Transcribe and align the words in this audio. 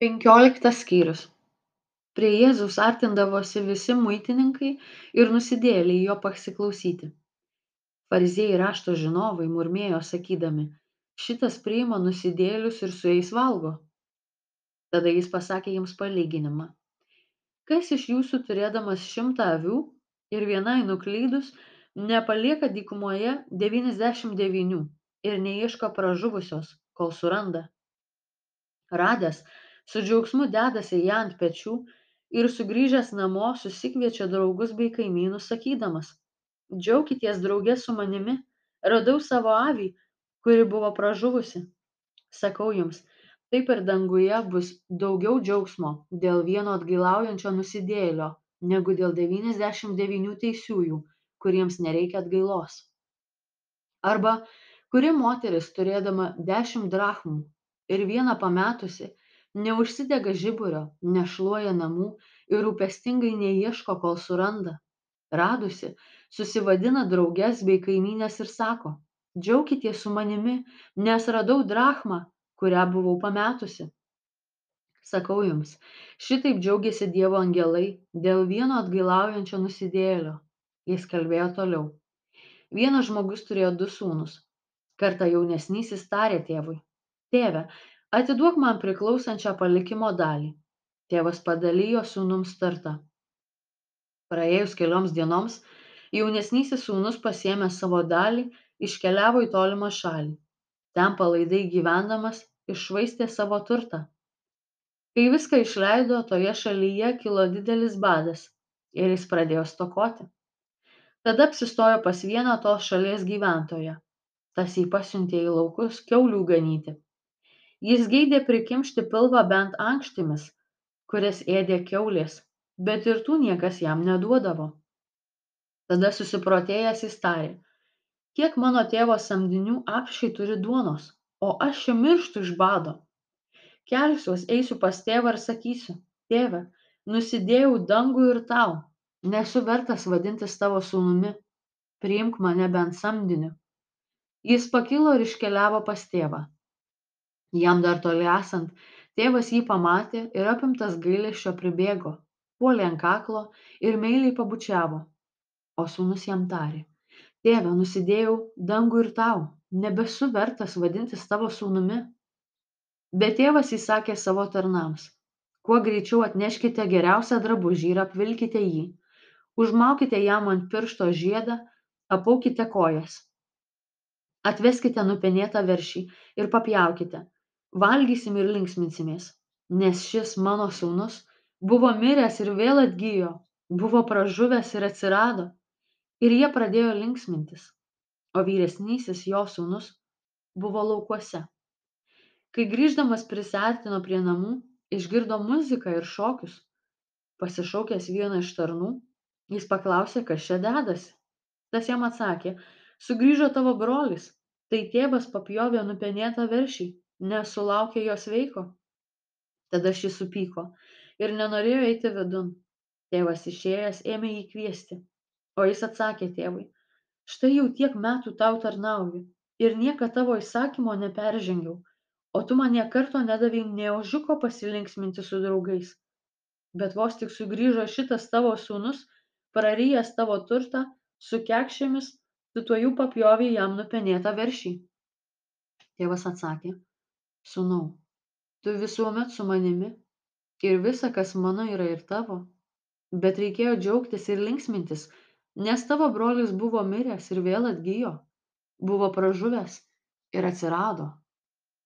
penkioliktas 0.00 0.80
skyrius. 0.84 1.26
Prie 2.16 2.30
jėzaus 2.40 2.80
artindavosi 2.82 3.62
visi 3.66 3.94
muitininkai 3.94 4.74
ir 5.22 5.32
nusidėjėliai 5.34 6.06
jo 6.08 6.16
pasiklausyti. 6.24 7.12
Fariziejai 8.10 8.58
rašto 8.64 8.96
žinovai 8.98 9.46
murmėjo 9.48 10.00
sakydami 10.08 10.70
šitas 11.20 11.58
priima 11.64 11.98
nusidėjėlius 12.02 12.82
ir 12.86 12.92
su 12.96 13.12
jais 13.12 13.30
valgo. 13.36 13.74
Tada 14.94 15.12
jis 15.12 15.28
pasakė 15.32 15.74
jiems 15.74 15.92
palyginimą. 15.98 16.70
Kas 17.68 17.92
iš 17.94 18.08
jūsų 18.10 18.42
turėdamas 18.48 19.04
šimtą 19.06 19.52
avių 19.56 19.82
ir 20.34 20.46
vienai 20.48 20.80
nuklydus 20.88 21.52
nepalieka 22.10 22.70
dykumoje 22.72 23.36
devyniasdešimt 23.62 24.38
devynių 24.40 24.80
ir 25.28 25.38
neieško 25.44 25.92
pražuvusios 25.98 26.72
kol 26.98 27.12
suranda? 27.14 27.68
Radęs 28.90 29.44
su 29.90 30.02
džiaugsmu 30.06 30.48
dedasi 30.54 31.02
ją 31.06 31.20
ant 31.24 31.36
pečių 31.42 31.76
ir 32.40 32.48
sugrįžęs 32.56 33.12
namo 33.20 33.52
susikviečia 33.62 34.30
draugus 34.34 34.74
bei 34.80 34.90
kaimynus 34.96 35.48
sakydamas 35.52 36.12
džiaukitės 36.70 37.40
drauge 37.42 37.76
su 37.84 37.94
manimi 37.96 38.36
radau 38.92 39.18
savo 39.28 39.54
avį 39.56 39.88
kuri 40.46 40.64
buvo 40.64 40.90
pražuvusi. 40.98 41.62
Sakau 42.40 42.70
jums 42.76 43.02
taip 43.52 43.70
ir 43.74 43.82
danguje 43.88 44.36
bus 44.52 44.70
daugiau 45.02 45.40
džiaugsmo 45.42 45.90
dėl 46.24 46.44
vieno 46.46 46.76
atgailaujančio 46.78 47.52
nusidėjėlio 47.56 48.28
negu 48.72 48.94
dėl 49.00 49.16
devyniasdešimt 49.16 49.98
devynių 49.98 50.36
teisiųjų 50.44 51.00
kuriems 51.42 51.80
nereikia 51.86 52.20
atgailos. 52.22 52.76
Arba 54.12 54.36
kuri 54.94 55.10
moteris 55.16 55.72
turėdama 55.76 56.30
dešimt 56.52 56.92
drachmų 56.94 57.40
ir 57.96 58.06
vieną 58.12 58.36
pametusi 58.44 59.10
neužsidega 59.54 60.32
žiburio 60.42 60.82
nešluoja 61.16 61.72
namų 61.76 62.08
ir 62.52 62.64
rūpestingai 62.66 63.32
neieško 63.38 63.96
kol 64.02 64.18
suranda. 64.24 64.78
Radusi 65.30 65.94
susivadina 66.36 67.04
drauges 67.10 67.62
bei 67.66 67.80
kaimynes 67.82 68.40
ir 68.42 68.50
sako 68.50 68.96
džiaukitės 69.38 70.02
su 70.02 70.10
manimi 70.10 70.56
nes 71.06 71.28
radau 71.36 71.62
drachmą 71.72 72.20
kurią 72.62 72.84
buvau 72.92 73.16
pametusi. 73.22 73.88
Sakau 75.10 75.40
jums 75.46 75.76
šitaip 76.26 76.60
džiaugiasi 76.62 77.08
dievo 77.14 77.38
angelai 77.40 77.86
dėl 78.26 78.44
vieno 78.50 78.82
atgailaujančio 78.82 79.58
nusidėjėlio. 79.62 80.36
Jis 80.90 81.06
kalbėjo 81.10 81.48
toliau. 81.56 81.88
Vienas 82.74 83.08
žmogus 83.08 83.42
turėjo 83.48 83.72
du 83.80 83.88
sūnus. 83.90 84.36
Kartą 85.00 85.26
jaunesnysis 85.30 86.06
tarė 86.12 86.42
tėvui 86.46 86.78
tėve 87.34 87.64
atiduok 88.18 88.58
man 88.64 88.80
priklausančią 88.82 89.54
palikimo 89.60 90.10
dalį. 90.24 90.50
Tėvas 91.10 91.38
padalijo 91.46 92.02
sūnums 92.06 92.58
turtą 92.58 92.98
praėjus 94.30 94.76
kelioms 94.78 95.14
dienoms 95.16 95.56
jaunesnysis 96.16 96.84
sūnus 96.86 97.18
pasiėmęs 97.24 97.78
savo 97.82 98.02
dalį 98.12 98.44
iškeliavo 98.88 99.42
į 99.46 99.50
tolimą 99.54 99.90
šalį. 99.96 100.32
Ten 100.98 101.16
palaidai 101.20 101.62
gyvendamas 101.72 102.42
iššvaistė 102.74 103.28
savo 103.36 103.58
turtą. 103.70 104.04
Kai 105.14 105.26
viską 105.34 105.60
išleido 105.64 106.20
toje 106.30 106.54
šalyje 106.62 107.10
kilo 107.24 107.46
didelis 107.54 107.96
badas 108.04 108.46
ir 109.02 109.10
jis 109.14 109.26
pradėjo 109.32 109.66
stokoti. 109.72 110.28
Tada 111.26 111.48
apsistojo 111.50 111.98
pas 112.06 112.22
vieną 112.30 112.56
tos 112.62 112.86
šalies 112.90 113.26
gyventoją. 113.26 113.98
Tas 114.58 114.78
jį 114.78 114.86
pasiuntė 114.94 115.42
į 115.42 115.54
laukus 115.56 116.00
kiaulių 116.06 116.44
ganyti 116.54 116.94
jis 117.88 118.08
geidė 118.14 118.42
prikimšti 118.48 119.06
pilvą 119.14 119.42
bent 119.52 119.78
ankštimis 119.90 120.48
kurias 121.12 121.40
ėdė 121.58 121.80
kiaulės 121.90 122.36
bet 122.88 123.06
ir 123.12 123.22
tų 123.26 123.38
niekas 123.44 123.80
jam 123.84 124.04
neduodavo. 124.08 124.66
Tada 125.90 126.10
susiprotėjęs 126.18 127.06
jis 127.06 127.16
tarė 127.24 127.54
kiek 128.38 128.60
mano 128.64 128.84
tėvo 128.92 129.16
samdinių 129.22 129.80
apsčiai 130.00 130.34
turi 130.36 130.58
duonos 130.66 131.08
o 131.40 131.56
aš 131.66 131.84
čia 131.84 131.94
mirštu 132.02 132.42
iš 132.44 132.52
bado. 132.60 132.92
Kelsiuos 133.90 134.44
eisiu 134.56 134.76
pas 134.82 135.00
tėvą 135.06 135.34
ir 135.34 135.40
sakysiu 135.44 135.96
tėve 136.32 136.60
nusidėjau 137.14 137.72
dangui 137.90 138.28
ir 138.34 138.42
tau 138.52 138.76
nesu 139.34 139.64
vertas 139.70 140.06
vadintis 140.12 140.56
tavo 140.60 140.82
sūnumi. 140.90 141.32
Priimk 142.04 142.38
mane 142.44 142.68
bent 142.76 142.96
samdiniu. 142.96 143.50
Jis 144.50 144.68
pakilo 144.72 145.16
ir 145.16 145.26
iškeliavo 145.26 145.82
pas 145.88 146.04
tėvą 146.12 146.44
jam 147.52 147.82
dar 147.82 148.00
toli 148.04 148.26
esant 148.38 148.70
tėvas 149.18 149.50
jį 149.52 149.62
pamatė 149.70 150.24
ir 150.40 150.50
apimtas 150.54 150.96
gailesčio 151.06 151.52
pribėgo 151.60 152.14
puolė 152.60 152.84
ant 152.86 153.00
kaklo 153.00 153.42
ir 153.80 153.96
meiliai 154.04 154.34
pabučiavo. 154.36 155.00
O 155.80 155.86
sūnus 155.94 156.26
jam 156.28 156.46
tarė 156.48 156.84
tėve 157.46 157.72
nusidėjau 157.76 158.34
dangui 158.70 159.04
ir 159.04 159.14
tau 159.16 159.46
nebesu 159.84 160.28
vertas 160.34 160.76
vadintis 160.76 161.26
tavo 161.30 161.48
sūnumi. 161.60 162.02
Bet 163.22 163.38
tėvas 163.40 163.72
įsakė 163.76 164.16
savo 164.16 164.44
tarnams 164.54 165.08
kuo 165.66 165.80
greičiau 165.86 166.22
atneškite 166.26 166.86
geriausią 166.92 167.40
drabužį 167.44 167.90
ir 167.94 167.98
apvilkite 168.04 168.62
jį. 168.62 168.84
Užmaukite 169.60 170.20
jam 170.22 170.48
ant 170.52 170.70
piršto 170.72 171.10
žiedą 171.22 171.58
apaukite 172.16 172.66
kojas. 172.74 173.18
Atveskite 174.50 175.04
nupenėtą 175.04 175.62
veršį 175.68 176.06
ir 176.40 176.48
papjaukite 176.54 177.26
valgysim 177.84 178.36
ir 178.40 178.50
linksminsimės 178.54 179.30
nes 179.82 180.02
šis 180.12 180.36
mano 180.46 180.66
sūnus 180.74 181.20
buvo 181.72 181.92
miręs 181.98 182.40
ir 182.44 182.50
vėl 182.58 182.82
atgijo 182.82 183.34
buvo 183.82 184.02
pražuvęs 184.06 184.74
ir 184.74 184.86
atsirado 184.88 185.50
ir 186.26 186.34
jie 186.34 186.48
pradėjo 186.56 186.94
linksmintis 186.98 187.68
o 188.34 188.42
vyresnysis 188.46 189.22
jo 189.26 189.44
sūnus 189.46 189.92
buvo 190.54 190.82
laukuose. 190.88 191.44
Kai 192.54 192.66
grįždamas 192.72 193.22
prisiartino 193.30 194.00
prie 194.02 194.18
namų 194.24 194.56
išgirdo 194.96 195.38
muziką 195.42 195.94
ir 195.98 196.06
šokius 196.14 196.56
pasišaukęs 197.42 198.10
vieną 198.10 198.40
iš 198.42 198.50
tarnų 198.58 198.90
jis 199.54 199.66
paklausė 199.70 200.24
kas 200.26 200.42
čia 200.46 200.58
dedasi. 200.62 201.12
Tas 201.70 201.86
jam 201.88 202.02
atsakė 202.06 202.56
sugrįžo 203.06 203.48
tavo 203.54 203.76
brolis 203.78 204.26
tai 204.70 204.82
tėvas 204.90 205.30
papjovė 205.30 205.84
nupenėtą 205.86 206.48
veršį 206.50 206.88
nes 207.20 207.54
sulaukė 207.56 208.04
jo 208.06 208.16
sveiko. 208.16 208.66
Tada 209.70 209.92
šis 209.94 210.16
supyko 210.22 210.70
ir 211.22 211.36
nenorėjo 211.36 211.86
eiti 211.92 212.16
vidun. 212.16 212.56
Tėvas 213.10 213.46
išėjęs 213.50 214.04
ėmė 214.06 214.34
jį 214.36 214.42
kviesti 214.52 215.00
o 215.60 215.66
jis 215.68 215.82
atsakė 215.86 216.28
tėvui 216.36 216.66
štai 217.34 217.52
jau 217.52 217.66
tiek 217.78 217.96
metų 218.06 218.32
tau 218.42 218.58
tarnauju 218.64 219.22
ir 219.66 219.76
niekad 219.82 220.14
tavo 220.16 220.36
įsakymo 220.40 220.96
neperžengiau 221.02 221.76
o 222.38 222.42
tu 222.50 222.58
man 222.60 222.76
nė 222.76 222.86
karto 222.94 223.22
nedavei 223.26 223.62
nė 223.78 223.90
ožiuko 223.92 224.36
pasilinksminti 224.44 225.24
su 225.26 225.40
draugais. 225.44 225.94
Bet 226.80 226.94
vos 226.98 227.16
tik 227.22 227.32
sugrįžo 227.34 227.86
šitas 227.94 228.28
tavo 228.34 228.52
sūnus 228.64 229.00
prarijęs 229.56 230.12
tavo 230.18 230.36
turtą 230.50 230.84
su 231.30 231.40
kekšėmis 231.48 232.12
tu 232.54 232.62
tuojau 232.68 232.92
papjovei 233.00 233.50
jam 233.56 233.74
nupenėtą 233.80 234.36
veršį. 234.38 234.76
Tėvas 235.98 236.28
atsakė 236.30 236.76
sūnau 237.46 237.84
tu 238.64 238.76
visuomet 238.80 239.32
su 239.32 239.44
manimi 239.48 239.90
ir 240.70 240.80
visa 240.84 241.12
kas 241.12 241.34
mano 241.34 241.64
yra 241.74 241.86
ir 241.90 242.02
tavo. 242.08 242.40
Bet 243.22 243.38
reikėjo 243.42 243.76
džiaugtis 243.80 244.28
ir 244.30 244.42
linksmintis 244.46 245.08
nes 245.66 245.86
tavo 245.86 246.10
brolis 246.14 246.52
buvo 246.64 246.82
miręs 246.90 247.30
ir 247.34 247.40
vėl 247.46 247.70
atgijo 247.72 248.12
buvo 248.90 249.08
pražuvęs 249.16 249.80
ir 250.36 250.46
atsirado 250.50 251.08